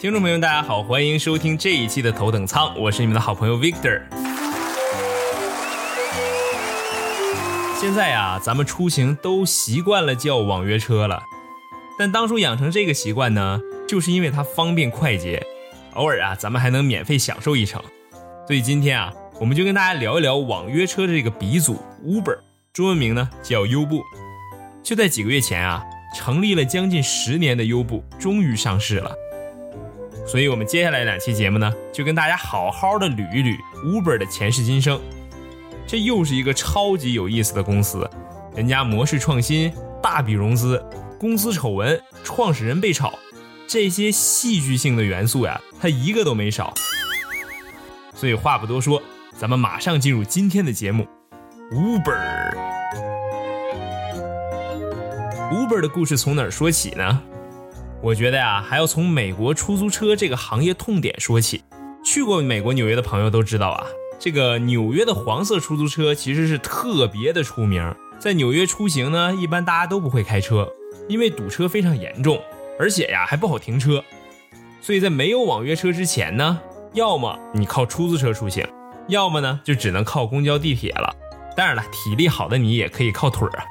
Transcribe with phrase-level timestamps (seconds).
[0.00, 4.00] 听众朋友，大家好，欢迎收听这一期的头等舱，我是你们的好朋友 Victor。
[7.78, 11.22] 现在呀，咱们出行都习惯了叫网约车了，
[11.98, 15.46] 但当初养成这个习惯呢，就是因为它方便快捷，
[15.92, 17.82] 偶尔啊，咱们还能免费享受一程。
[18.46, 21.76] 所以今天啊，我们就跟大家聊一聊网约车这个鼻祖
[22.06, 22.38] Uber，
[22.72, 24.00] 中文名呢叫优步。
[24.82, 25.84] 就在几个月前啊，
[26.16, 29.14] 成立了将近十年的优步终于上市了。
[30.30, 35.00] 所以，我们接下来两期节目呢，就跟大家好好的捋一捋 Uber 的前世今生。
[35.88, 38.08] 这又是一个超级有意思的公司，
[38.54, 40.80] 人家模式创新、大笔融资、
[41.18, 43.12] 公司丑闻、创始人被炒，
[43.66, 46.72] 这些戏剧性的元素呀，它一个都没少。
[48.14, 49.02] 所以话不多说，
[49.36, 51.08] 咱们马上进入今天的节目
[51.72, 52.54] ，Uber。
[55.50, 57.20] Uber 的故事从哪儿说起呢？
[58.02, 61.62] 我觉得呀，还要从美国出租车这个行业痛点说起。
[62.02, 63.84] 去过美国纽约的朋友都知道啊，
[64.18, 67.94] 这个纽约的黄色出租车其实是特别的出名。
[68.18, 70.66] 在纽约出行呢，一般大家都不会开车，
[71.08, 72.40] 因为堵车非常严重，
[72.78, 74.02] 而且呀还不好停车。
[74.80, 76.58] 所以在没有网约车之前呢，
[76.94, 78.66] 要么你靠出租车出行，
[79.08, 81.14] 要么呢就只能靠公交地铁了。
[81.54, 83.64] 当然了，体力好的你也可以靠腿儿啊。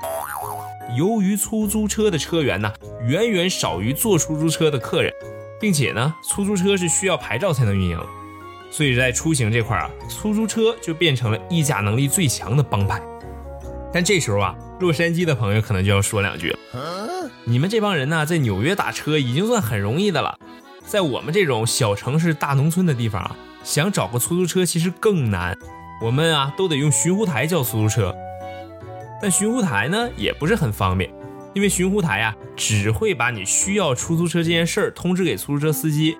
[0.97, 2.71] 由于出租车的车源呢
[3.07, 5.13] 远远少于坐出租车的客人，
[5.59, 7.99] 并且呢出租车是需要牌照才能运营，
[8.71, 13.01] 所以在出行这块啊，出租车就变成了议价能力最强的帮派。
[13.91, 16.59] 但这时候啊，洛杉矶的朋友可能就要说两句了：
[17.45, 20.37] 你们这帮人呢，在纽约打车已经算很容易的了，
[20.85, 25.57] 在我们这种小城市大农村的地方啊，想找个出租车其实更难。
[26.01, 28.15] 我们啊都得用寻呼台叫出租车。
[29.21, 31.13] 但寻呼台呢也不是很方便，
[31.53, 36.17] 因为寻呼台呀只会把你需要出租车这件事儿通知给出租车司机，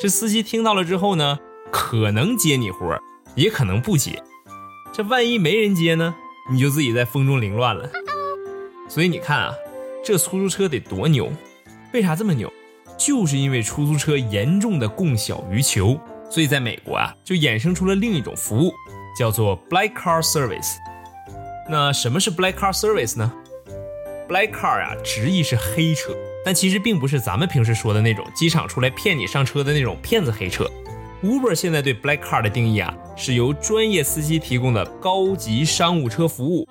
[0.00, 1.38] 这司机听到了之后呢，
[1.70, 3.00] 可能接你活儿，
[3.34, 4.22] 也可能不接。
[4.92, 6.14] 这万一没人接呢，
[6.50, 7.88] 你就自己在风中凌乱了。
[8.88, 9.52] 所以你看啊，
[10.04, 11.32] 这出租车得多牛？
[11.92, 12.52] 为啥这么牛？
[12.96, 15.98] 就是因为出租车严重的供小于求，
[16.30, 18.72] 所以在美国啊就衍生出了另一种服务，
[19.18, 20.76] 叫做 Black Car Service。
[21.68, 23.32] 那什么是 Black Car Service 呢
[24.28, 26.14] ？Black Car 啊，直译是黑车，
[26.44, 30.70] 但其实并不是咱们平时说的那种机场出来骗你上车的那种骗子黑车。
[31.22, 36.68] Uber 现在对 Black Car 的定义啊，是由专业司机提供的高级商务车服务。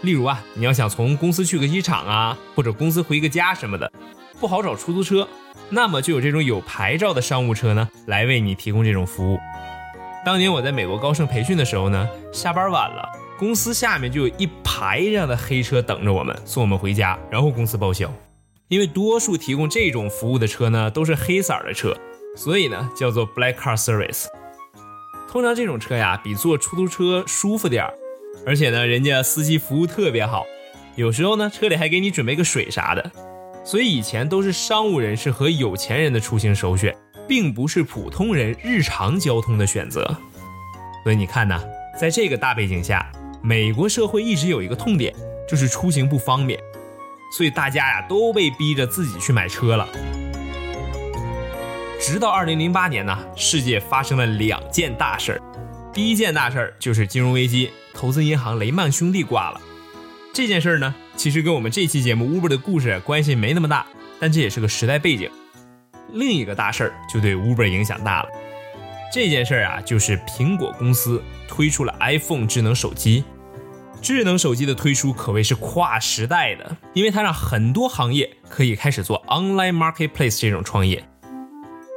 [0.00, 3.92] 例如啊，你要想从公司去个机场啊，或者公司回个家什么的，
[4.40, 5.28] 不好找出租车，
[5.68, 9.38] 那么就有这种有牌照的商务车呢，来为你提供这种服务。
[10.24, 13.21] 当年我在美国高盛培训的时候呢，下班晚了。
[13.42, 18.08] 公司下面就有一排这样的黑车等着我们送我们回家，然后公司报销。
[18.68, 21.92] 因为多数提供这种服务的车呢都是黑色的车，
[22.36, 24.26] 所以呢叫做 Black Car Service。
[25.28, 27.92] 通常这种车呀比坐出租车舒服点儿，
[28.46, 30.44] 而且呢人家司机服务特别好，
[30.94, 33.10] 有时候呢车里还给你准备个水啥的。
[33.64, 40.16] 所以以前都是商务人士和有钱人的出行首选，并不是普通人日常交通的选择。
[41.02, 41.60] 所以你看呢，
[41.98, 43.10] 在这个大背景下。
[43.44, 45.12] 美国社会一直有一个痛点，
[45.48, 46.58] 就是出行不方便，
[47.36, 49.88] 所以大家呀都被逼着自己去买车了。
[52.00, 55.40] 直到二零零八年呢，世界发生了两件大事儿。
[55.92, 59.60] 第一件大事儿就是金融危机，投资银行雷曼兄弟挂了。
[60.32, 63.84] 这件事儿呢，其实跟我们这期节目 Uber 的故事关系没那么大，
[64.20, 65.28] 但这也是个时代背景。
[66.12, 68.28] 另一个大事儿就对 Uber 影响大了。
[69.12, 73.22] 这件事儿啊，就是苹果公司推出了 iPhone 智能手机。
[74.00, 81.04] 智能手机的推出可谓是跨时代的，因为它让很多行业可以开始做 online marketplace 这种创业。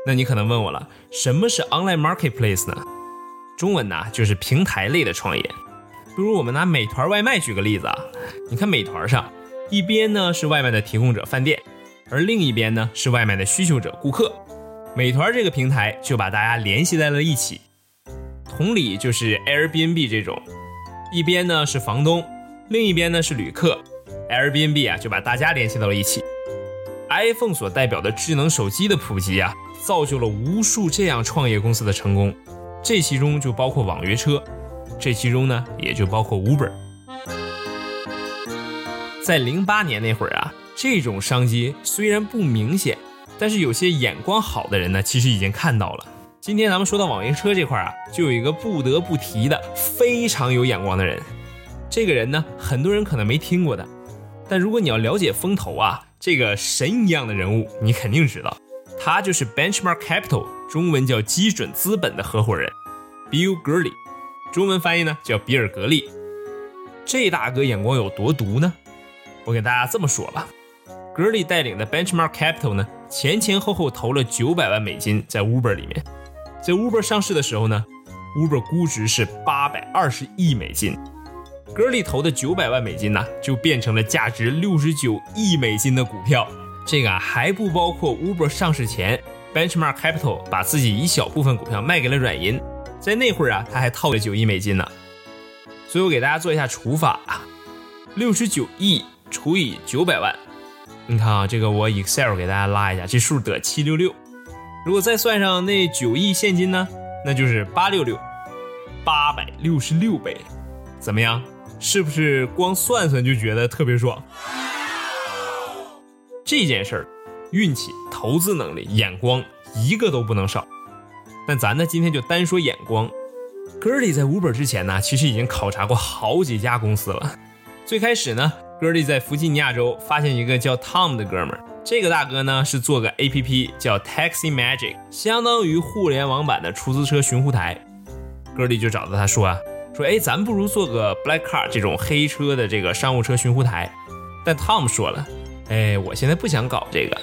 [0.06, 2.76] 那你可能问我了，什么是 online marketplace 呢？
[3.58, 5.42] 中文呢就是平台类的创业。
[5.42, 7.97] 比如我们拿美团外卖举个例子啊，
[8.52, 9.32] 你看美团上，
[9.70, 11.58] 一边呢是外卖的提供者饭店，
[12.12, 14.36] 而另一边呢是外卖的需求者顾客。
[14.98, 17.59] 美团这个平台就把大家联系在了一起。
[18.46, 20.42] 同理，就是 Airbnb 这种。
[21.12, 22.24] 一边呢是房东，
[22.70, 23.78] 另一边呢是旅客
[24.30, 26.24] ，Airbnb 啊就把大家联系到了一起。
[27.09, 29.53] iPhone 所代表的智能手机的普及啊，
[29.86, 32.34] 造就了无数这样创业公司的成功，
[32.82, 34.41] 这其中就包括网约车，
[34.98, 36.72] 这其中呢也就包括 Uber。
[39.22, 42.98] 在零八年那会儿啊，这种商机虽然不明显，
[43.37, 46.05] 但是有些眼光好的人呢，其实已经看到了。
[46.41, 51.20] 今天咱们说到网约车这块啊，就有一个不得不提的非常有眼光的人。
[51.90, 53.87] 这个人呢，很多人可能没听过的，
[54.47, 58.55] 但如果你要了解风投啊，这个神一样的人物，你肯定知道，
[58.99, 62.72] 他就是 Benchmark Capital，中文叫基准资本的合伙人
[63.31, 63.93] Bill Gurley，
[64.53, 66.09] 中文翻译呢叫比尔·格利。
[67.05, 68.73] 这大哥眼光有多毒呢？
[69.46, 70.47] 我给大家这么说吧
[71.16, 76.03] ，Gurley 带领的 Benchmark Capital 呢，前前后后投了九百万美金在 Uber 里面。
[76.62, 77.85] 在 Uber 上市的时候呢
[78.38, 80.97] ，Uber 估值是八百二十亿美金。
[81.73, 86.46] Gurley 投的九百万美金呢，就变成了价值六十九亿美金的股票。
[86.85, 89.17] 这个啊还不包括 Uber 上市前
[89.53, 92.59] ，Benchmark Capital 把自己一小部分股票卖给了软银，
[93.00, 94.85] 在那会儿啊他还套了九亿美金呢。
[95.88, 97.46] 所以我给大家做一下除法啊，
[98.16, 99.02] 六十九亿
[99.32, 100.35] 除以九百万，
[101.07, 104.13] 你看啊，这个我 Excel 给大家拉一下，这数得七六六。
[104.85, 106.87] 如果再算上那九亿现金呢，
[107.23, 108.19] 那就是八六六，
[109.03, 110.35] 八百六十六倍，
[110.99, 111.43] 怎么样？
[111.79, 114.23] 是不是光算算就觉得特别爽？
[116.43, 117.07] 这件事儿，
[117.52, 119.43] 运气、投资能力、眼光
[119.75, 120.67] 一个都不能少。
[121.47, 123.07] 但咱呢，今天就单说眼光。
[123.79, 127.37] Gurley 在五本之前呢，其实已经考察过好几家公司了。
[127.85, 128.52] 最开始呢
[128.82, 137.80] ，Gurley 在弗吉尼亚州发现一个叫 Tom 的哥们儿，这个大哥呢是做个 APP 叫 Taxi Magic，相当于互联网版的出租车寻呼台。
[138.58, 139.58] Gurley 就找到他说啊，
[139.96, 143.92] 说哎，咱不如做个 Black Car 这种黑车的这个商务车寻呼台。
[144.46, 145.28] 但 Tom 说了。
[145.70, 147.18] 哎，我现在不想搞这个，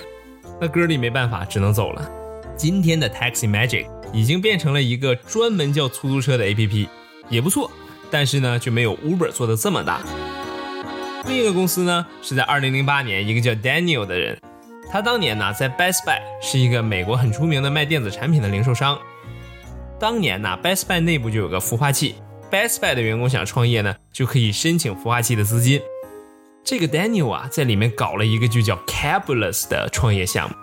[0.60, 2.10] 那哥里没办法，只能走了。
[2.56, 6.88] 今天的 Taxi Magic 已经变成了一个专门叫出租车的 APP，
[7.28, 7.70] 也不错，
[8.10, 10.02] 但是呢，就没有 Uber 做的这么大。
[11.26, 14.38] 另一个公司呢，是在2008年，一个叫 Daniel 的人，
[14.90, 18.98] 他当年呢在 Best Buy 是一个美国很出名的卖电子产品的零售商。
[20.00, 22.16] 当年呢，Best Buy 内部就有个孵化器
[22.50, 25.80] ，Best Buy 的员工想创业呢，就可以申请孵化器的资金。
[26.64, 30.56] 这个 Daniel 啊，在里面搞了一个就叫 Cabulous 的创业项目。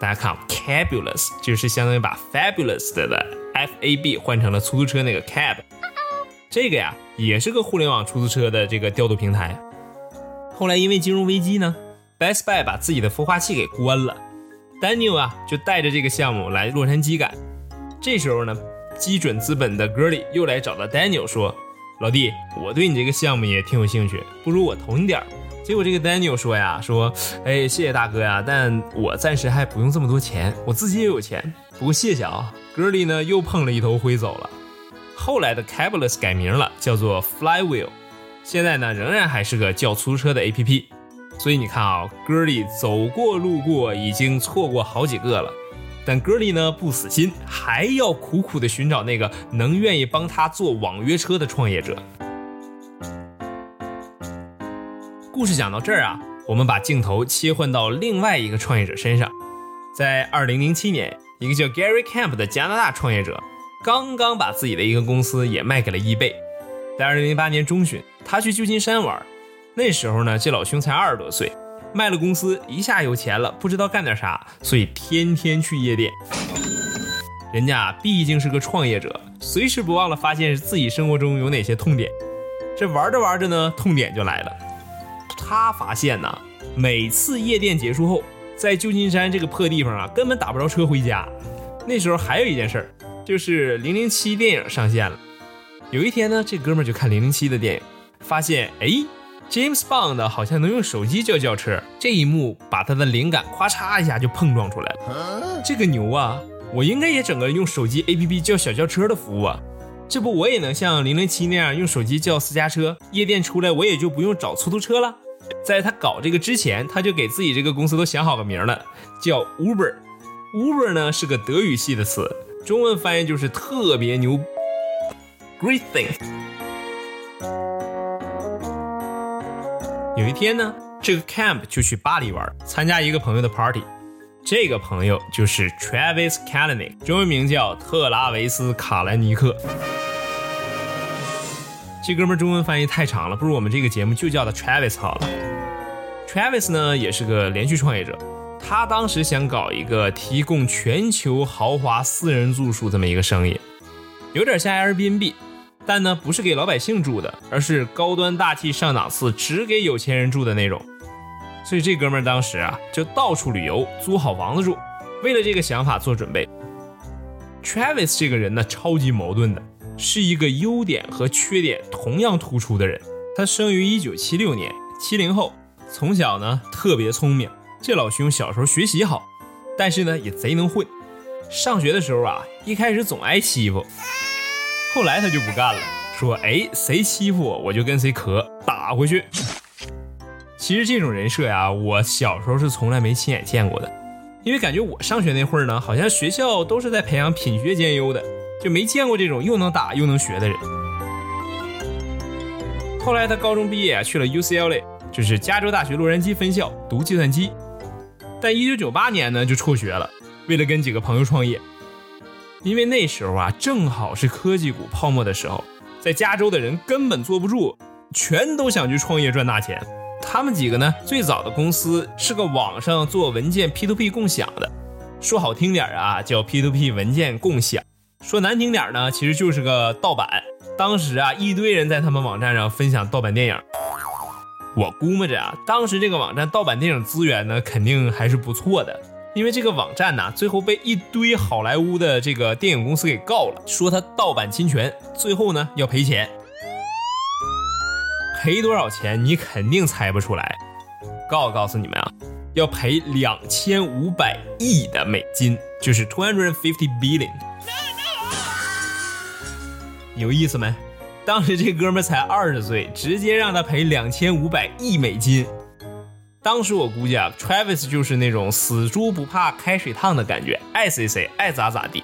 [0.00, 5.56] 大家看，Cabulous 就是相当于把 Fabulous 的 F A B 换成了出租车那个 Cab。
[6.48, 9.60] 这个呀，也是个互联网出租车的这个调度平台。
[10.60, 11.74] 后来因为金融危机呢
[12.18, 14.14] ，Best Buy 把自己的孵化器给关了
[14.82, 17.34] ，Daniel 啊就带着这个项目来洛杉矶赶。
[17.98, 18.54] 这时候呢，
[18.98, 21.54] 基准资本的 Gurley 又来找到 Daniel 说
[22.02, 22.30] ：“老弟，
[22.62, 25.26] 我对你这个项目也挺有兴趣，不如我投你点儿。”
[25.64, 27.10] 结果这个 Daniel 说呀，说，
[27.42, 31.42] 哎，谢谢大哥呀，但我暂时还不用这么多钱，我自己也有钱。
[31.78, 34.50] 不过谢谢啊，哥里呢又碰了一头灰走了。
[35.16, 37.88] 后来的 Cabulous 改名了，叫做 Flywheel，
[38.42, 40.84] 现在呢仍然还是个叫出租车的 APP。
[41.38, 45.50] 所以你看啊，哥里走过路过，已经错过好几个了。
[46.04, 51.96] 但哥里呢不死心，还要苦苦的寻找那个能愿意帮他做网约车的创业者。
[55.32, 59.30] 故事讲到这儿啊，我们把镜头切换到另外一个创业者身上。
[59.96, 63.42] 在二零零七年，一个叫 Gary Camp 的加拿大创业者，
[63.84, 66.34] 刚刚把自己的一个公司也卖给了易贝。
[66.98, 69.20] 在二零零八年中旬，他去旧金山玩，
[69.74, 71.50] 那时候呢，这老兄才二十多岁，
[71.92, 76.12] 卖了公司，一下有钱了，不知道干点啥，所以天天去夜店。
[77.52, 82.08] 人家毕竟是个创业者，随时不忘了发现自己生活中有哪些痛点。
[82.78, 84.52] 这玩着玩着呢，痛点就来了。
[85.36, 86.38] 他发现呢，
[86.76, 88.22] 每次夜店结束后，
[88.54, 91.28] 在旧金山这个破地方啊，根本打不着车回家。
[91.84, 92.86] 那时候还有一件事儿，
[93.24, 95.18] 就是《零零七》电影上线了。
[95.90, 97.80] 有一天呢，这哥们儿就看《零零七》的电影，
[98.20, 98.86] 发现哎
[99.50, 101.82] ，James Bond 好像能用手机叫轿车。
[101.98, 105.62] 这一幕把他的灵感咔嚓一下就碰撞出来了。
[105.64, 106.40] 这个牛啊，
[106.72, 109.58] 我应该也整个用手机 APP 叫小轿车的服务啊。
[110.08, 115.16] 这不我也能像《零零七》那样用手机叫私家车，夜店出来我也就不用找出租车了。
[115.64, 118.84] 在他搞这个之前，他就给自己这个公司都想好个名了，
[119.22, 119.94] 叫 Uber。
[120.52, 122.28] Uber 呢是个德语系的词，
[122.66, 124.38] 中文翻译就是特别牛
[125.60, 126.08] ，Great thing。
[130.16, 133.80] 有一天呢，这个 Camp 就去巴黎玩，参加一个朋友的 party。
[134.44, 139.56] 这个朋友就是 Travis Kalanick，中文名叫特拉维斯·卡兰尼克。
[142.04, 145.28] 这哥们中文翻译太长了，不如我们这个节目就叫他 Travis 好了。
[146.28, 148.18] Travis 呢也是个连续创业者，
[148.58, 153.60] 他当时想搞一个提供全球豪华私人住宿这么一个生意，
[154.32, 155.34] 有点像 Airbnb，
[155.86, 160.80] 但呢不是给老百姓住的，而是高端大气上档次，只给有钱人住的那种。
[161.64, 164.76] 所以这哥们儿当时啊就到处旅游，租好房子住，
[165.22, 166.48] 为了这个想法做准备。
[167.62, 169.62] Travis 这个人呢超级矛盾的。
[170.02, 172.98] 是一个优点和缺点同样突出的人。
[173.36, 175.52] 他生于一九七六年，七零后，
[175.92, 177.50] 从小呢特别聪明。
[177.82, 179.28] 这老兄小时候学习好，
[179.76, 180.86] 但是呢也贼能混。
[181.50, 183.84] 上学的时候啊，一开始总挨欺负，
[184.92, 185.80] 后来他就不干了，
[186.18, 189.24] 说：“哎，谁欺负我，我就跟谁磕，打回去。”
[190.58, 193.90] 其实这种人设呀，我小时候是从来没亲眼见过的，
[194.42, 198.20] 因为感觉我上学那会儿呢，好像学校都是在培养品学兼优的，
[198.62, 200.56] 就没见过这种又能打又能学的人。
[203.04, 204.82] 后来他高中毕业去了 UCLA，
[205.12, 207.52] 就是加州大学洛杉矶分校读计算机，
[208.40, 210.10] 但1998年呢就辍学了，
[210.48, 211.58] 为了跟几个朋友创业，
[212.62, 215.64] 因为那时候啊正好是科技股泡沫的时候，
[216.00, 217.76] 在加州的人根本坐不住，
[218.12, 219.80] 全都想去创业赚大钱。
[220.22, 220.94] 他们几个呢？
[221.06, 224.70] 最早的公司是个网上做文件 P2P 共享的，
[225.20, 227.82] 说好听点啊，叫 P2P 文件共享；
[228.22, 230.28] 说难听点呢，其实就是个盗版。
[230.76, 233.56] 当时啊，一堆人在他们网站上分享盗版电影。
[234.76, 239.00] 我估摸着啊，当时这个网站盗版电影资源呢，肯定还是不错的，
[239.32, 246.28] 因为这个网站呢，最后被一堆好莱坞的这个电影公司给告了，说他盗版侵权，最后呢要赔钱。
[248.42, 249.24] 赔多少钱？
[249.24, 250.58] 你肯定猜不出来。
[251.30, 252.12] 告告诉你们啊，
[252.54, 257.30] 要赔两千五百亿的美金，就是 two hundred fifty billion。
[260.16, 260.74] 有意思没？
[261.24, 265.46] 当时这哥们才二十岁，直接让他赔两千五百亿美金。
[266.42, 272.02] 当时我估计啊，Travis 就是那种死猪不怕开水烫的感觉，爱谁谁，爱咋咋地。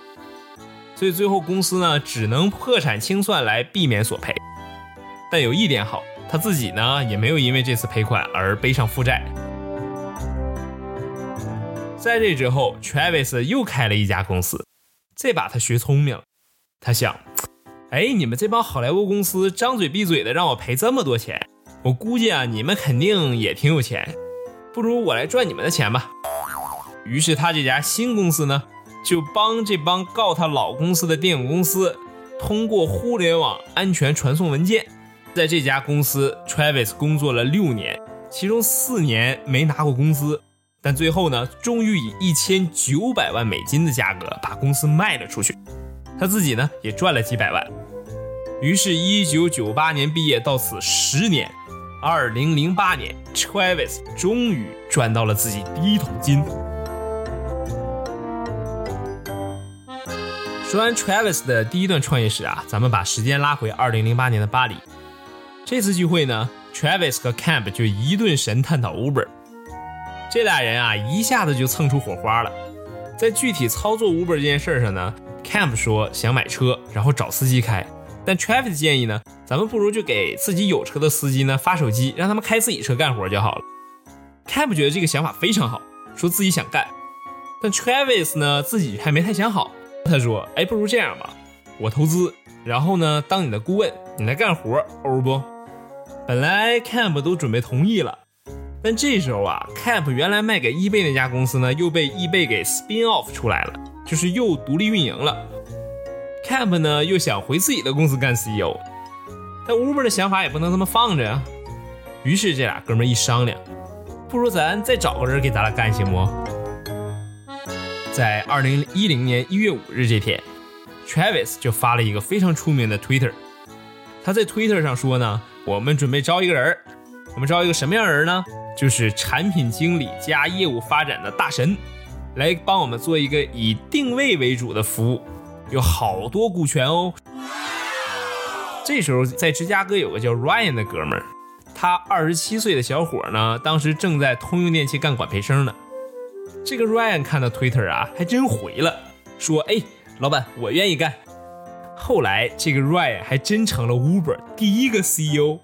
[0.95, 4.35] 所以最后公司呢，只能破产清算来避免索赔。
[5.31, 6.03] 但有一点好。
[6.29, 9.23] 他自己呢，也没有因为这次赔款而背上负债。
[11.97, 14.67] 在这之后，Travis 又开了一家公司，
[15.15, 16.25] 这把他学聪明了。
[16.81, 17.17] 他想，
[17.91, 21.41] 哎，你们这帮好莱坞公司张嘴闭嘴的让我赔这么多钱，
[21.85, 24.13] 我估计啊，你们肯定也挺有钱，
[24.77, 26.11] 不如我来赚你们的钱吧。
[27.07, 28.63] 于是他这家新公司呢，
[29.03, 31.99] 就帮这帮告他老公司的电影公司，
[32.39, 34.87] 通过互联网安全传送文件。
[35.33, 37.99] 在这家公司，Travis 工作了六年，
[38.31, 40.43] 其中四年没拿过工资，
[40.83, 45.57] 但最后呢，终于以一千九百万美金的价格把公司卖了出去，
[46.21, 47.67] 他自己呢也赚了几百万。
[48.61, 51.51] 于是，一九九八年毕业到此十年，
[52.09, 56.41] 二零零八年，Travis 终于赚到了自己第一桶金。
[60.71, 64.77] 说完 Travis 的第一段创业史啊，咱们把时间拉回二零零八年的巴黎。
[65.65, 69.27] 这次聚会呢，Travis 和 Camp 就一顿神探讨 Uber。
[70.31, 72.53] 这俩人啊，一下子就蹭出火花了。
[73.19, 77.85] 在具体操作 Uber 这件事上呢，Camp 说想买车，然后找司机开。
[78.27, 83.63] 但 Travis 建议呢，咱们不如就给自己有车的司机呢发手机，让他们开自己车干活就好了。
[84.49, 85.81] Camp 觉得这个想法非常好，
[86.17, 86.87] 说自己想干。
[87.63, 89.71] 但 Travis 呢，自己还没太想好。
[90.05, 91.31] 他说：“哎，不如这样吧，
[91.79, 92.33] 我投资，
[92.65, 95.41] 然后呢，当你的顾问，你来干活，欧不？”
[96.29, 98.19] 本来 Camp 都准备同意了，
[98.83, 103.73] 但这时候啊，Camp 原来卖给 eBay 那家公司呢，又被 eBay 给 spin off 出来了，
[104.05, 105.37] 就是又独立运营了。
[106.47, 108.79] Camp 呢又想回自己的公司干 CEO，
[109.67, 111.43] 但 Uber 的想法也不能这么放着呀。
[112.23, 113.59] 于是这俩哥们一商量，
[114.29, 116.29] 不如咱再找个人给咱俩干行不？
[118.13, 120.41] 在二零一零年一月五日这天
[121.09, 123.33] ，Travis 就发了一个非常出名的 Twitter，
[124.25, 125.43] 他在 Twitter 上说呢。
[125.67, 126.79] 我们准备招一个人
[127.35, 128.45] 我们招一个什么样人呢？
[128.79, 131.77] 就是产品经理加业务发展的大神，
[132.37, 135.21] 来帮我们做一个以定位为主的服务，
[135.71, 137.13] 有好多股权哦。
[138.85, 141.25] 这时候在芝加哥有个叫 Ryan 的哥们儿，
[141.75, 145.75] 他二十七岁的小伙呢，当时正在通用电气干管培生呢。
[146.65, 148.95] 这个 Ryan 看到 Twitter 啊，还真回了，
[149.39, 149.83] 说：“哎，
[150.21, 151.13] 老板，我愿意干。”
[151.99, 155.59] 后来，这个 Ryan 还真成了 Uber 第一个 CEO。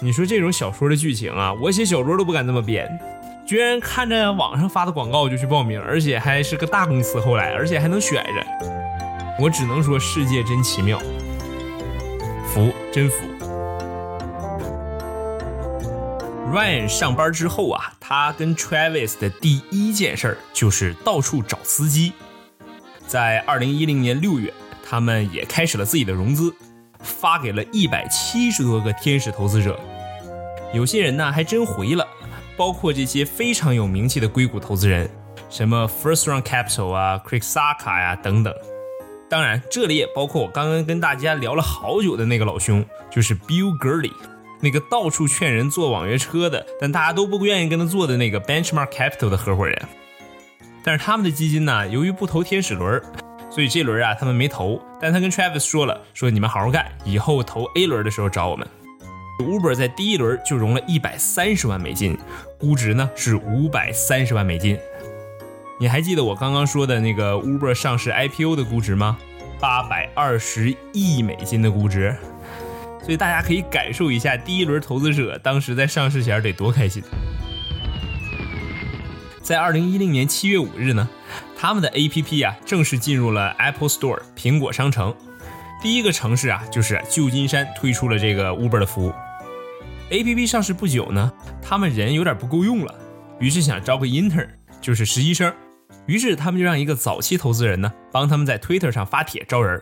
[0.00, 2.86] 你说这种小说的剧情啊，我写小说都不敢这么编，
[3.46, 8.46] 居然看着网上发的广告就去报名，而且还是个大公司，后来而且还能选着。
[9.38, 10.98] 我只能说世界真奇妙，
[12.46, 13.16] 服真服。
[16.52, 22.12] Ryan 上班之后啊，他跟 Travis 的第一件事儿就是到处找司机。
[23.06, 24.52] 在二零一零年六月。
[24.82, 26.52] 他们也开始了自己的融资，
[26.98, 29.78] 发给了一百七十多个天使投资者，
[30.74, 32.04] 有些人呢还真回了，
[32.60, 35.08] 包括这些非常有名气的硅谷投资人，
[35.48, 38.54] 什么 First Round Capital 啊、Craig Saka 呀等等。
[39.30, 44.12] 当然，这里也包括我刚刚跟大家聊了好久的那个老兄，就是 Bill Gurley，
[44.60, 49.82] 那个到处劝人坐网约车的，但大家都不愿意跟他做的那个 Benchmark Capital 的合伙人。
[50.84, 53.02] 但是他们的基金呢，由于不投天使轮，
[53.50, 54.78] 所以这轮啊他们没投。
[55.00, 58.68] 但他跟 Travis 说了，说你们好好干，以后投 A 轮的时候找我们。
[59.40, 62.16] Uber 在第一轮就融了一百三十万美金，
[62.58, 64.78] 估值呢是五百三十万美金。
[65.78, 69.18] 你还记得我刚刚说的那个 Uber 上市 IPO 的估值吗？
[69.58, 72.14] 八百二十亿美金的估值。
[73.02, 77.02] 所以大家可以感受一下第一轮投资者当时在上市前得多开心。
[79.40, 81.08] 在二零一零年七月五日呢，
[81.58, 85.14] 他们的 APP 啊正式进入了 Apple Store 苹果商城。
[85.82, 89.12] 第一个城市啊就是旧金山推出了这个 Uber 的服务。
[90.10, 92.92] APP 上市不久呢，他们人有点不够用了，
[93.38, 94.48] 于是想招个 intern，
[94.80, 95.54] 就是实习生。
[96.06, 99.80] 于是他们就让一个早期投资人呢，帮他们在 Twitter 上发帖招人。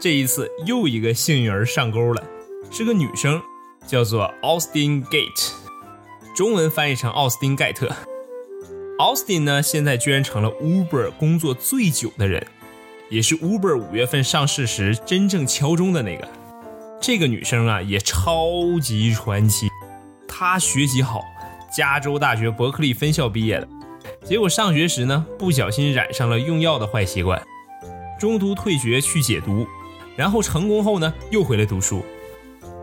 [0.00, 2.24] 这一次又一个幸运儿上钩了，
[2.72, 3.40] 是个女生，
[3.86, 5.52] 叫做 Austin Gate，
[6.34, 7.88] 中文翻译成奥斯汀盖特。
[8.98, 12.44] Austin 呢，现在居然成了 Uber 工作最久的人，
[13.08, 16.28] 也是 Uber 五月份上市时真正敲钟的那个。
[17.02, 19.68] 这个女生啊，也超级传奇。
[20.28, 21.20] 她学习好，
[21.76, 23.68] 加州大学伯克利分校毕业的。
[24.24, 27.42] 结果上学时呢，不小心染上了用药的坏习惯，
[28.20, 29.66] 中途退学去解毒，
[30.14, 32.04] 然后成功后呢，又回来读书。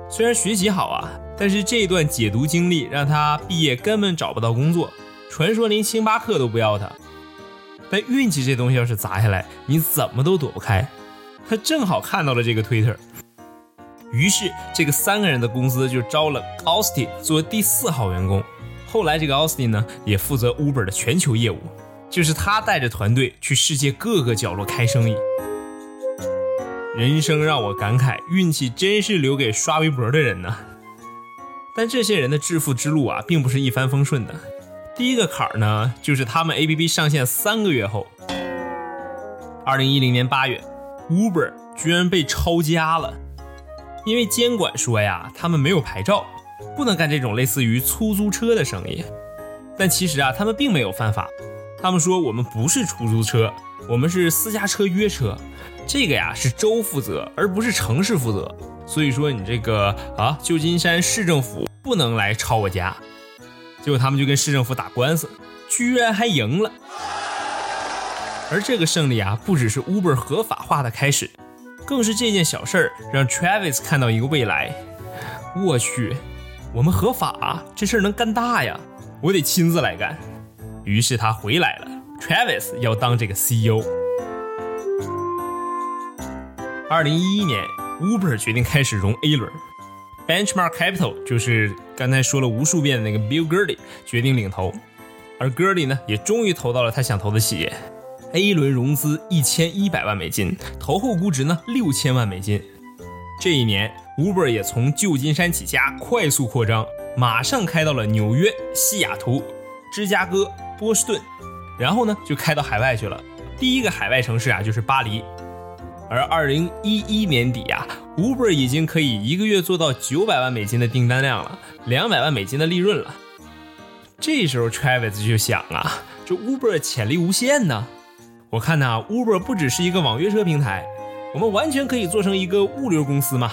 [0.09, 4.91] 虽然学习好啊，但是这段解毒经历让她毕业根本找不到工作，
[5.31, 6.91] 传说连星巴克都不要她。
[7.89, 10.85] 但运气这东西要是砸下来，你怎么都躲不开。
[11.49, 12.97] 她正好看到了这个 Twitter。
[14.11, 18.43] 于是，这个三个人的公司就招了 Austin 做第四号员工。
[18.87, 21.59] 后来，这个 Austin 呢，也负责 Uber 的全球业务，
[22.09, 25.15] 就是他带着团队去世界各个角落开生意。
[26.95, 30.57] 人生让我感慨，运气真是留给刷微博的人呢。
[31.75, 34.33] 但这些人的致富之路啊，并不是一帆风顺的。
[34.97, 38.07] 第一个坎儿呢，就是他们 APP 上线三个月后，
[39.63, 40.61] 二零一零年八月
[41.11, 43.13] ，Uber 居然被抄家了。
[44.05, 46.25] 因为监管说呀，他们没有牌照，
[46.75, 49.03] 不能干这种类似于出租车的生意。
[49.77, 51.27] 但其实啊，他们并没有犯法。
[51.81, 53.53] 他们说我们不是出租车，
[53.87, 55.37] 我们是私家车约车，
[55.87, 58.53] 这个呀是州负责，而不是城市负责。
[58.85, 62.95] 所以说你这个啊，旧金山市政府不能来抄我家。
[63.81, 65.29] 结果他们就跟市政府打官司，
[65.69, 66.71] 居然还赢了。
[68.51, 71.29] 而这个胜利啊，不只是 Uber 合法化的开始。
[71.89, 74.71] 更是这件小事儿让 Travis 看到一个未来。
[75.55, 76.15] 我去，
[76.71, 78.79] 我们合法，这事儿能干大呀！
[79.19, 80.15] 我得亲自来干。
[80.83, 81.87] 于是他回来了
[82.21, 83.81] ，Travis 要当这个 CEO。
[86.91, 87.59] 二零一一年
[87.99, 89.51] ，Uber 决定开始融 A 轮
[90.27, 94.71] ，Benchmark Capital 就是刚才说了无数遍的那个 Bill Gurley 决定领投，
[95.39, 97.73] 而 Gurley 呢，也终于投到了他想投的企业。
[98.33, 102.61] A 轮融资一千一百万美金，投后估值呢六千万美金。
[103.41, 106.85] 这一年，Uber 也从旧金山起家，快速扩张，
[107.17, 109.43] 马上开到了纽约、西雅图、
[109.91, 111.19] 芝加哥、波士顿，
[111.79, 113.19] 然后呢就开到海外去了。
[113.57, 115.23] 第一个海外城市啊就是巴黎。
[116.07, 123.15] 而二零一一年底啊，Uber 已经可以一个月做到九百万美金的订单量了，两百万美金的利润了。
[124.19, 127.87] 这时候 Travis 就想啊，这 Uber 潜力无限呢。
[128.51, 130.83] 我看呐，Uber 不只是一个网约车平台，
[131.35, 133.51] 我们完全可以做成一个物流公司嘛。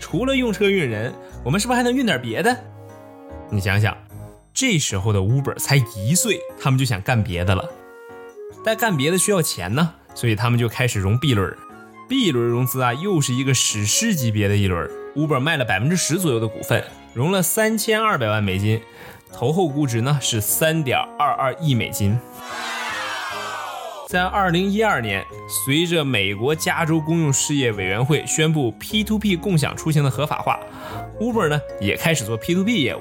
[0.00, 1.12] 除了用车运人，
[1.44, 2.56] 我们是不是还能运点别的？
[3.50, 3.94] 你想想，
[4.54, 7.68] 这时候的 Uber 才一岁，他们就想干别的了。
[8.64, 11.54] 但干别的需要钱呢，所以他们就开始融 B 轮。
[12.08, 14.90] B 轮融资啊，又是一个史诗级别的一轮。
[15.14, 18.80] Uber 卖了百分之十左右的股份，融了三千二百万美金，
[19.34, 22.18] 投后估值呢是三点二二亿美金。
[24.10, 30.58] 在二零一二年，随着美国加州公用事业委员会宣布 P2P 共享出行的合法化
[31.20, 33.00] ，Uber 呢也开始做 P2P 业务，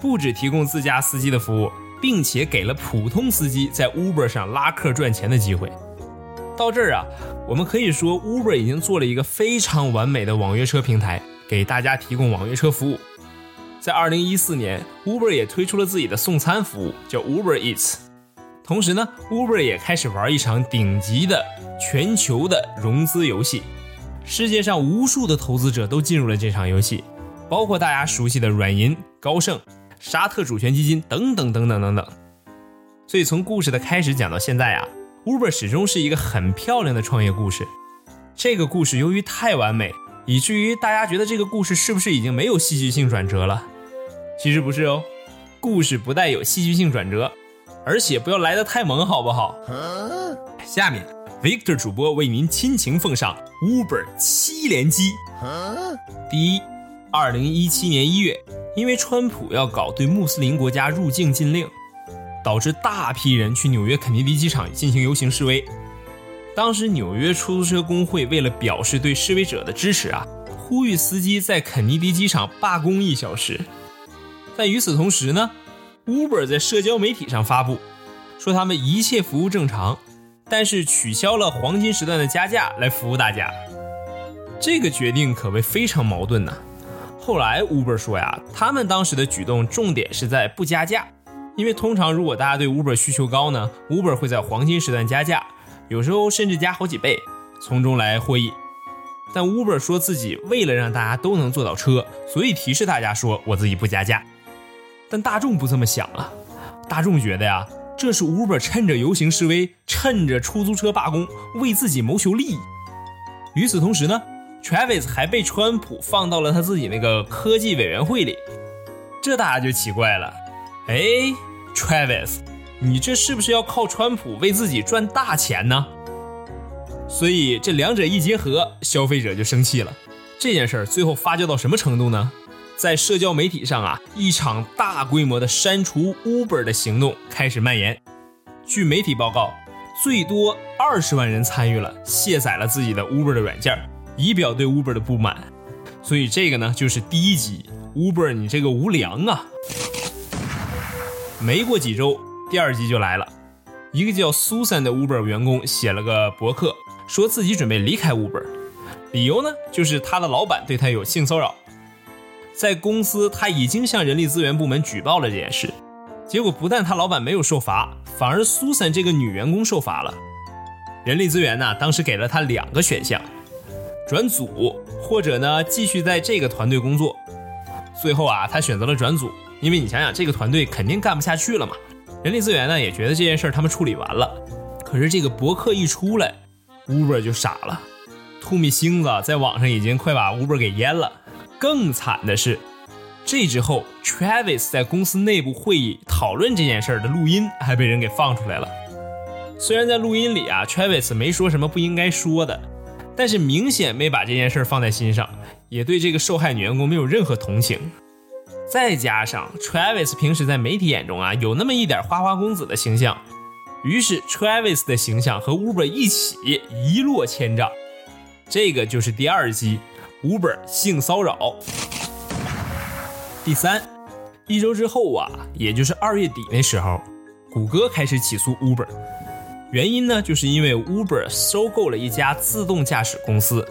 [0.00, 5.68] 不只提供自家司机的服务，并且给了普通司机在 Uber 上拉客赚钱的机会。
[6.56, 7.02] 到这儿啊，
[7.48, 12.96] 我们可以说 Uber 已经做了一个非常完美的网约车平台，给大家提供网约车服务。
[13.80, 18.07] 在二零一四年，Uber 也推出了自己的送餐服务，叫 Uber Eats。
[18.68, 21.42] 同时呢，Uber 也开始玩一场顶级的
[21.80, 23.62] 全球的融资游戏，
[24.26, 27.02] 世界上无数的投资者都进入了这场游戏，
[27.48, 29.58] 包括大家熟悉的软银、高盛、
[29.98, 32.06] 沙特主权基金等等等等等等。
[33.06, 34.86] 所以从故事的开始讲到现在啊
[35.24, 37.66] ，Uber 始终是一个很漂亮的创业故事。
[38.34, 39.94] 这个故事由于太完美，
[40.26, 43.66] 以至于大家觉得这个故事是不是已经没有戏剧性转折了？
[44.38, 45.02] 其实不是哦，
[45.58, 47.32] 故事不带有戏剧性转折。
[47.84, 49.56] 而且不要来的太猛，好不好？
[50.64, 51.06] 下面
[51.42, 55.12] ，Victor 主播为您亲情奉上 Uber 七连击。
[56.30, 56.60] 第一，
[57.10, 58.38] 二零一七年一月，
[58.76, 61.66] 因为川普要搞对穆斯林国家入境禁令，
[62.44, 65.64] 导致大批人去纽约肯尼迪机场进行游行示威。
[66.54, 70.26] 当时纽约出租车工会为了表示对示威者的支持啊，
[70.58, 73.60] 呼吁司机在肯尼迪机场罢工一小时。
[74.56, 75.50] 但与此同时呢
[76.08, 77.78] ，Uber 在社交媒体上发布，
[78.38, 79.98] 说他们一切服务正常，
[80.48, 83.50] 但是取消了黄金时段的加价来服务大家。
[84.58, 86.52] 这个决定可谓非常矛盾呐。
[87.20, 91.06] 后来 Uber 说呀，他们当时的举动重点是在不加价，
[91.56, 95.44] 因为通常如果大家对 Uber 需求高呢，Uber 会在黄金时段加价。
[95.88, 97.18] 有时候甚至加好几倍，
[97.62, 98.50] 从中来获益。
[99.34, 104.22] 但 Uber 说自己为了让大家都能坐到车，所以提示大家说我自己不加价。
[105.10, 106.30] 但大众不这么想啊，
[106.88, 107.66] 大众觉得呀，
[107.96, 112.58] 这是 Uber 趁着游行示威，趁着出租车罢工，为自己谋求利益。
[113.54, 114.22] 与此同时呢
[114.62, 118.36] ，Travis 还被川普放到了他自己那个科技委员会里，
[119.22, 120.32] 这大家就奇怪了。
[120.88, 120.98] 哎
[121.74, 122.40] ，Travis。
[122.80, 125.84] 你这是不是要靠川普为自己赚大钱呢？
[127.08, 129.92] 所以这两者一结合，消费者就生气了。
[130.38, 132.30] 这件事儿最后发酵到什么程度呢？
[132.78, 138.00] 在社交媒体上啊，一场大规模的删除 Uber 的行动开始蔓延。
[138.64, 139.52] 据媒体报告，
[140.04, 143.76] 最多二十万人参与了，卸载了自己的 Uber 的软件，
[144.16, 145.36] 以表对 Uber 的不满。
[146.04, 149.44] 所以这个呢，就是第一集 Uber，你这个无良啊！
[151.40, 152.20] 没过几周。
[152.48, 153.26] 第二集就来了，
[153.92, 156.76] 一个叫苏珊的 Uber 员工写了个博客，
[157.08, 158.44] 说自己准备离开 Uber，
[159.10, 161.56] 理由呢就是他的老板对他有性骚扰。
[162.58, 165.72] 在公司他已经向人力资源部门举报了这件事，
[166.26, 170.12] 结果不但他老板没有受罚，反而苏珊这个女员工受罚了。
[171.04, 173.22] 人力资源呢当时给了他两个选项：
[174.08, 177.14] 转组或者呢继续在这个团队工作。
[178.02, 181.76] 最后啊他选择了转组，因为你想想这个团队肯定干不下去了嘛。
[182.24, 184.28] 人力资源呢也觉得这件事他们处理完了，
[184.84, 186.34] 可是这个博客一出来
[186.88, 187.80] ，Uber 就傻了，
[188.40, 191.12] 吐米星子在网上已经快把 Uber 给淹了。
[191.58, 192.58] 更惨的是，
[193.24, 198.68] 这之后 Travis 在公司内部会议讨论这件事的录音还被人给放出来了。
[199.58, 202.60] 虽然在录音里啊，Travis 没说什么不应该说的，
[203.16, 205.28] 但是明显没把这件事放在心上，
[205.68, 207.78] 也对这个受害女员工没有任何同情。
[208.70, 213.18] 再加上 Travis 平时在媒体眼中啊有那么一点花花公子的形象，
[213.82, 216.36] 于是 Travis 的形象和 Uber 一起
[216.86, 217.68] 一落千丈。
[218.48, 219.80] 这个就是第二集
[220.24, 221.54] Uber 性骚扰。
[223.44, 223.80] 第三，
[224.48, 227.00] 一周之后啊，也就是二月底那时候，
[227.52, 228.88] 谷歌开始起诉 Uber，
[229.70, 233.64] 原因呢，就是因为 Uber 收购了一家自动驾驶公司。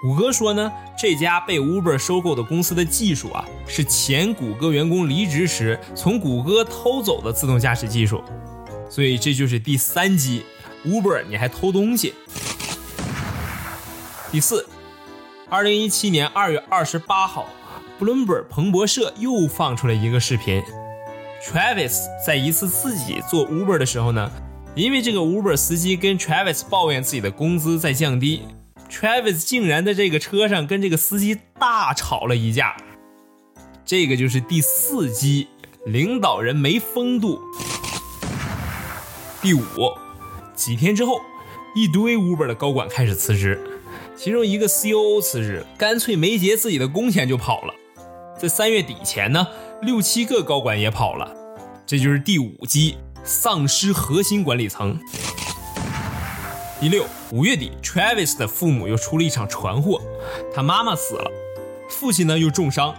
[0.00, 8.22] 谷歌说呢，这家被 Uber 收购的公司的技术啊，是前谷歌员工离职时从谷歌偷走的自动驾驶技术，
[8.88, 10.44] 所以这就是第三击
[10.86, 12.14] ，Uber 你还偷东西。
[14.30, 14.64] 第四，
[15.50, 17.48] 二零一七年二月二十八号
[17.98, 20.62] ，Bloomberg 彭博社又放出了一个视频
[21.42, 24.30] ，Travis 在一次自己做 Uber 的时候呢，
[24.74, 28.42] 因为这个 Uber 司机跟 Travis 抱怨自己的工资在降低。
[28.90, 32.76] Travis 竟然在这个车上跟这个司机大吵了一架，
[33.86, 35.48] 这个就是第四击，
[35.86, 37.40] 领导人没风度。
[39.40, 39.60] 第五，
[40.54, 41.22] 几天之后，
[41.74, 43.58] 一堆 Uber 的高管开始辞职，
[44.20, 47.74] 其中一个 COO 辞职，干脆没结自己的工钱就跑了。
[48.36, 49.46] 在三月底前呢，
[49.82, 51.32] 六七个高管也跑了，
[51.86, 54.98] 这就是第五击，丧失核心管理层。
[56.80, 60.02] 第六，五月底，Travis 的父母又出了一场船祸，
[60.52, 61.30] 他妈妈死了，
[61.88, 62.92] 父亲呢又重伤，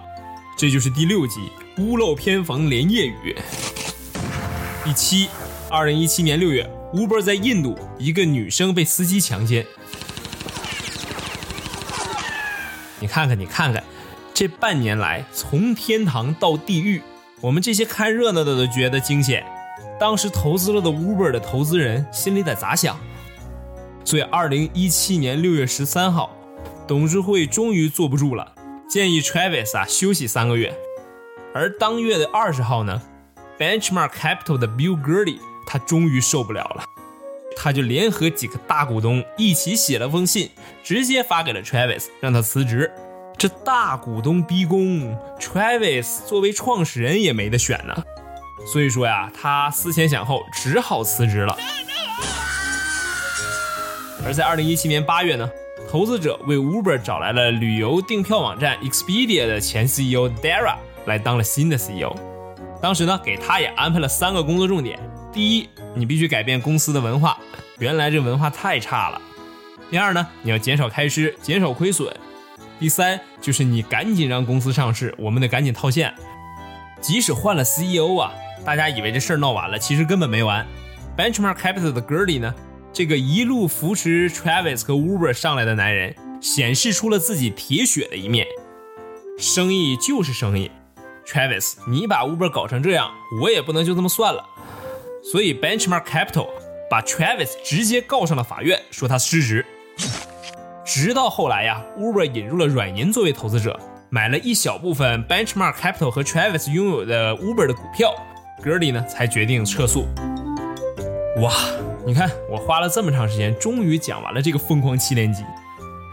[0.58, 3.36] 这就是第六集屋漏偏逢连夜雨。
[4.86, 5.27] 第七，
[5.69, 9.65] 二零一七年六月，Uber 在印度，一个女生被司机强奸。
[12.99, 13.83] 你看看，你看看，
[14.33, 17.01] 这半年来从天堂到地狱，
[17.41, 19.45] 我们这些看热闹的都觉得惊险，
[19.99, 22.97] 当时投资了的 Uber 的投资人心里得咋想？
[24.03, 26.35] 所以，二零一七年六月十三号，
[26.88, 28.53] 董事会终于坐不住了，
[28.89, 30.73] 建议 Travis 啊休息三个月。
[31.53, 33.01] 而当月的二十号呢
[33.57, 36.83] ，Benchmark Capital 的 Bill Gurley 他终于受不了了，
[37.61, 40.49] 他就联合几个大股东一起写了封信，
[40.81, 42.89] 直接发给了 Travis，让他辞职。
[43.37, 47.93] 这大股东逼宫，Travis 作为创始人也没得选呢。
[48.71, 51.57] 所以说呀，他思前想后，只好辞职了。
[54.25, 55.49] 而在二零一七年八月呢，
[55.89, 60.75] 投资者为 Uber 找来了旅游订票网站 Expedia 的前 CEO Dara
[61.07, 62.15] 来当了新的 CEO。
[62.81, 64.97] 当时呢，给他也安排了三个工作重点：
[65.31, 67.37] 第一，你必须改变公司的文化，
[67.77, 69.21] 原来这文化太差了；
[69.91, 72.11] 第二呢，你要减少开支，减少亏损；
[72.79, 76.11] 第三，就是你赶紧让公司上市，我们得赶紧套现。
[76.99, 78.33] 即使换了 CEO 啊，
[78.65, 80.65] 大家以为这事儿闹完了，其实根本没完。
[81.15, 82.53] Benchmark Capital 的 Gerly 呢？
[82.91, 88.47] 这个一路扶持 Travis 和 Uber 上来的男人，显示出了自己铁血的一面。
[89.37, 90.71] 生意就是生意
[91.25, 93.11] ，Travis，你把 Uber 搞成这样，
[93.41, 94.43] 我也不能就这么算了。
[95.21, 96.47] 所以 Benchmark Capital
[96.89, 99.65] 把 Travis 直接告上了法院，说他失职。
[100.86, 103.79] 直到后来呀，Uber 引入了软银作为投资者，
[104.10, 108.13] 买了一小部分 Benchmark Capital 和 Travis 拥有的 Uber 的股票
[108.63, 110.05] ，Gerly 呢才决定撤诉。
[111.41, 111.53] 哇！
[112.05, 115.43] 你看，我花了这么长时间，终于讲完了这个疯狂七连击。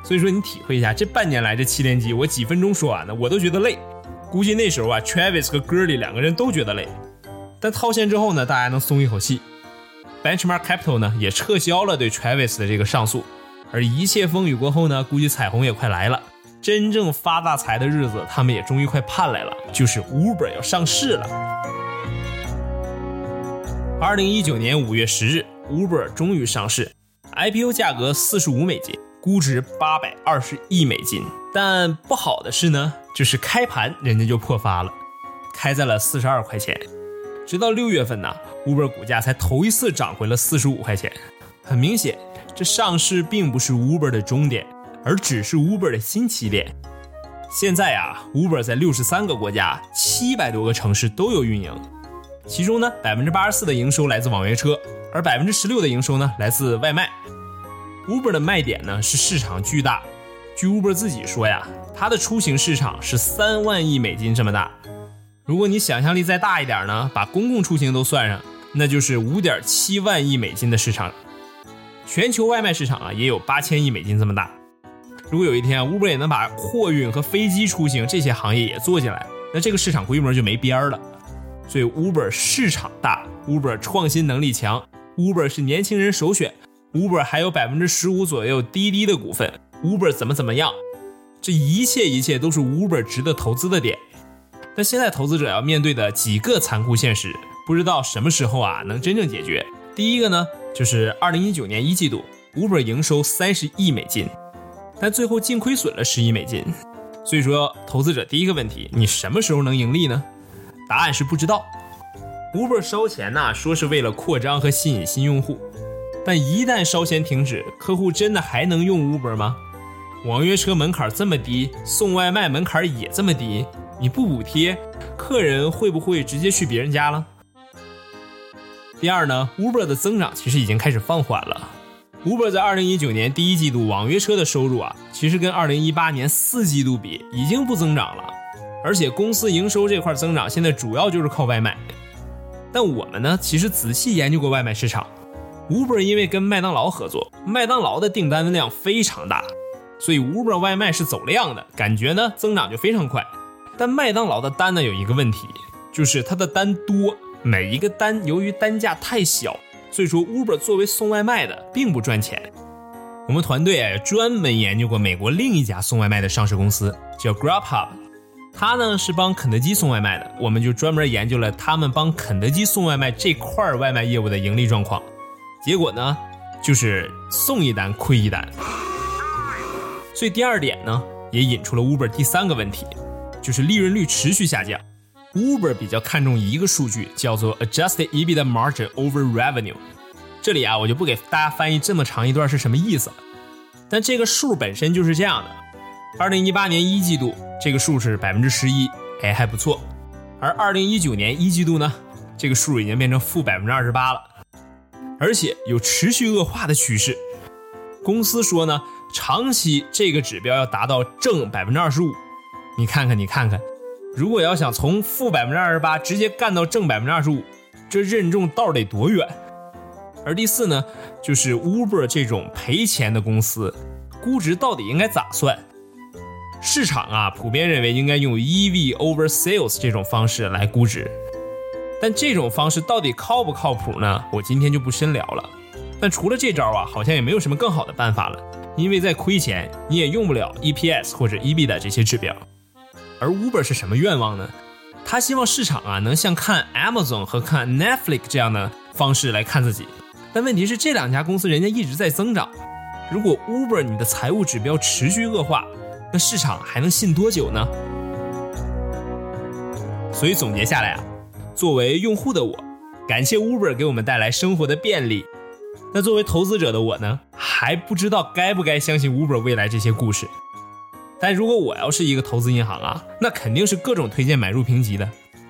[0.04, 3.78] 所以说，你体会一下，这半年来这七连击，我几分钟说完的，我都觉得累。
[4.30, 6.86] 估计那时候啊，Travis 和 Gerly 两个人都觉得累。
[7.66, 9.40] 但套现之后呢，大家能松一口气。
[10.22, 13.24] Benchmark Capital 呢，也撤销了对 Travis 的这个上诉。
[13.72, 16.22] 而一切风雨过后呢，估计彩虹也快来了。
[16.62, 21.26] 真正发大财的日子，他们也终于快盼来了，就是 Uber 要上市了。
[24.00, 25.44] 二零一九年五月十日。
[25.68, 26.92] Uber 终于上市
[27.32, 31.20] ，IPO 价格四十五美金，估值八百二十亿美金。
[31.52, 34.92] 但不好的是呢，就是开盘人家就破发了，
[35.56, 36.80] 开在了四十二块钱。
[37.46, 38.34] 直到六月份呢
[38.66, 41.12] ，Uber 股价才头一次涨回了四十五块钱。
[41.62, 42.18] 很明显，
[42.56, 44.66] 这上市并不是 Uber 的终点，
[45.04, 46.66] 而只是 Uber 的新起点。
[47.48, 51.72] 现在啊，Uber 在六十三个国家、七百多个城市都有运营，
[52.46, 54.76] 其中呢，百分之八十四的营收来自网约车。
[55.14, 57.08] 而百分之十六的营收呢，来自外卖。
[58.08, 60.02] Uber 的卖点呢是市场巨大。
[60.56, 64.70] 据 Uber 自己说呀，它的出行市场是三万亿美金这么大。
[65.46, 68.40] 如果你想象力再大一点呢，把公共出行都算上，
[68.72, 71.12] 那就是五点七万亿美金的市场。
[72.04, 74.50] 全球外卖市场啊，也有八千亿美金这么大。
[75.30, 80.98] 如果有一天 Uber 也能把货运和飞机出行这些行业也做进来，那这个市场规模就没边儿了。
[81.68, 84.84] 所以 Uber 市场大，Uber 创新能力强。
[85.16, 86.52] Uber 是年轻人首选
[86.92, 90.72] ，Uber 还有百分之十五左右滴滴的股份，Uber 怎么怎么样？
[91.40, 93.96] 这一切一切都是 Uber 值得投资的点。
[94.76, 97.34] 但现在投资者要面对的几个残酷现实，
[97.66, 99.64] 不知道什么时候啊能真正解决。
[99.94, 102.22] 第一个呢，就是二零一九年一季度
[102.54, 104.28] ，Uber 营收三十亿美金，
[105.00, 106.62] 但最后净亏损了十亿美金。
[107.24, 110.22] 所以说，投资者第一个问题，你什么时候能盈利呢？
[110.88, 111.64] 答案是不知道。
[112.54, 115.58] Uber 烧钱呐，说是为了扩张和吸引新用户，
[116.24, 119.56] 但一旦烧钱停止，客户真的还能用 Uber 吗？
[120.24, 123.64] 网约车门槛这么低，送外卖门槛也这么低，
[123.98, 124.78] 你不补贴，
[125.16, 127.24] 客人会不会直接去别人家了？
[129.00, 131.70] 第二呢，Uber 的增长其实已经开始放缓了。
[132.24, 138.24] Uber 在2019年第一季度网约车的收入啊，其实跟2018年四季度比已经不增长了，
[138.84, 141.76] 而且公司营收这块增长现在主要就是靠外卖。
[142.72, 145.06] 但我们呢，其实仔细研究过外卖市场
[145.70, 149.44] ，Uber 因为跟麦当劳合作，麦当劳的订单量非常大，
[149.98, 153.24] 所以 Uber 外卖是走量的，感觉呢增长就非常快。
[153.78, 155.48] 但麦当劳的单呢有一个问题，
[155.92, 159.58] 就是它的单多，每一个单由于单价太小，
[159.90, 162.52] 所以说 Uber 作为送外卖的并不赚钱。
[163.28, 167.88] 我们团队啊专门研究过美国另一家送外卖的上市公司，叫 Grubhub。
[168.58, 175.02] 他呢是帮肯德基送外卖的，我们就专门研究了他们帮肯德基送外卖这块外卖业务的盈利状况。
[175.62, 176.16] 结果呢，
[176.62, 178.48] 就是送一单亏一单。
[180.14, 182.86] 所以第二点呢，也引出了 Uber 第三个问题，
[183.46, 184.76] 就是利润率持续下降。
[185.32, 189.76] Uber 比较看重一个数据，叫做 Adjusted EBITDA Margin over Revenue。
[190.42, 193.16] 这里啊，我就不给大家翻译这么长一段是什么意思了。
[193.88, 195.50] 但这个数本身就是这样的。
[196.18, 198.88] 二零一八年一季度这个数是百分之十一，
[199.22, 199.80] 哎还不错。
[200.40, 201.92] 而二零一九年一季度呢，
[202.36, 204.20] 这个数已经变成负百分之二十八了，
[205.20, 207.16] 而且有持续恶化的趋势。
[208.02, 208.80] 公司说呢，
[209.14, 212.12] 长期这个指标要达到正百分之二十五。
[212.78, 213.58] 你看看，你看看，
[214.14, 217.42] 如果要想从负百分之二十八直接干到正百分之二十五，
[217.88, 219.26] 这任重道得多远？
[220.26, 220.84] 而第四呢，
[221.22, 223.74] 就是 Uber 这种赔钱的公司，
[224.22, 225.58] 估值到底应该咋算？
[226.60, 231.10] 市场啊，普遍认为应该用 EV over sales 这种方式来估值。
[232.02, 234.22] 但这种方式到底靠不靠谱呢？
[234.30, 235.48] 我今天就不深聊了。
[235.98, 238.38] 但除了这招啊，好像也没有什么更好的办法了。
[238.76, 242.36] 因为在亏钱，你也用不了 EPS 或者 EB 的这些指标。
[243.20, 244.48] 而 Uber 是什么愿望呢？
[245.04, 249.86] 他希望市场啊能像看 Amazon 和看 Netflix 这样的方式来看自己。
[250.32, 252.48] 但问题是，这两家公司人家一直在增长。
[253.10, 255.64] 如果 Uber 你的财务指标持续恶化，
[256.12, 257.66] 那市场还能信多久呢？
[260.12, 261.04] 所以总结下来啊，
[261.54, 262.64] 作为用户的我，
[263.06, 265.24] 感谢 Uber 给我们带来生活的便利。
[265.94, 270.26] 那作为投资者的我呢，还不知道该不该相信 Uber 未来这些故事。
[271.20, 275.08] 但如果我要是一个投资银行啊，那肯定是各种推荐买入评级的，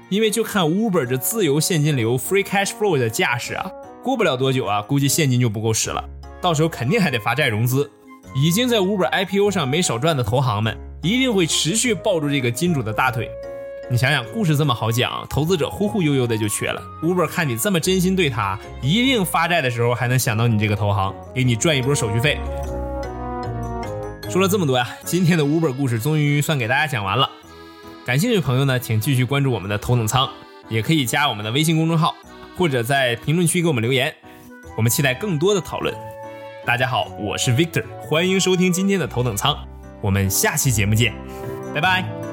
[0.09, 3.71] 因为就看 Uber 这自由现金流 （free cash flow） 的架势啊，
[4.03, 6.03] 过不了多久啊，估计现金就不够使了，
[6.41, 7.91] 到时候肯定还得发债融资。
[8.35, 13.31] 已经在 Uber IPO 上没少赚的投行们，一定会持续抱住这个金主的大腿。
[13.89, 16.83] 你想想，故事这么好讲，投资者忽忽悠悠的就缺了。
[17.03, 22.39] Uber 看你这么真心对他，一定发债的时候还能想到你这个投行，给你赚一波手续费。
[24.29, 27.31] 说了这么多呀，今天的 Uber 故事终于算给大家讲完了。
[28.05, 30.29] 感兴趣的朋友呢，请继续关注我们的头等舱，
[30.69, 32.15] 也可以加我们的微信公众号，
[32.57, 34.13] 或者在评论区给我们留言，
[34.77, 35.95] 我们期待更多的讨论。
[36.65, 39.57] 大家好，我是 Victor，欢迎收听今天的头等舱，
[40.03, 41.15] 我们下期节目见，
[41.75, 42.26] 拜拜。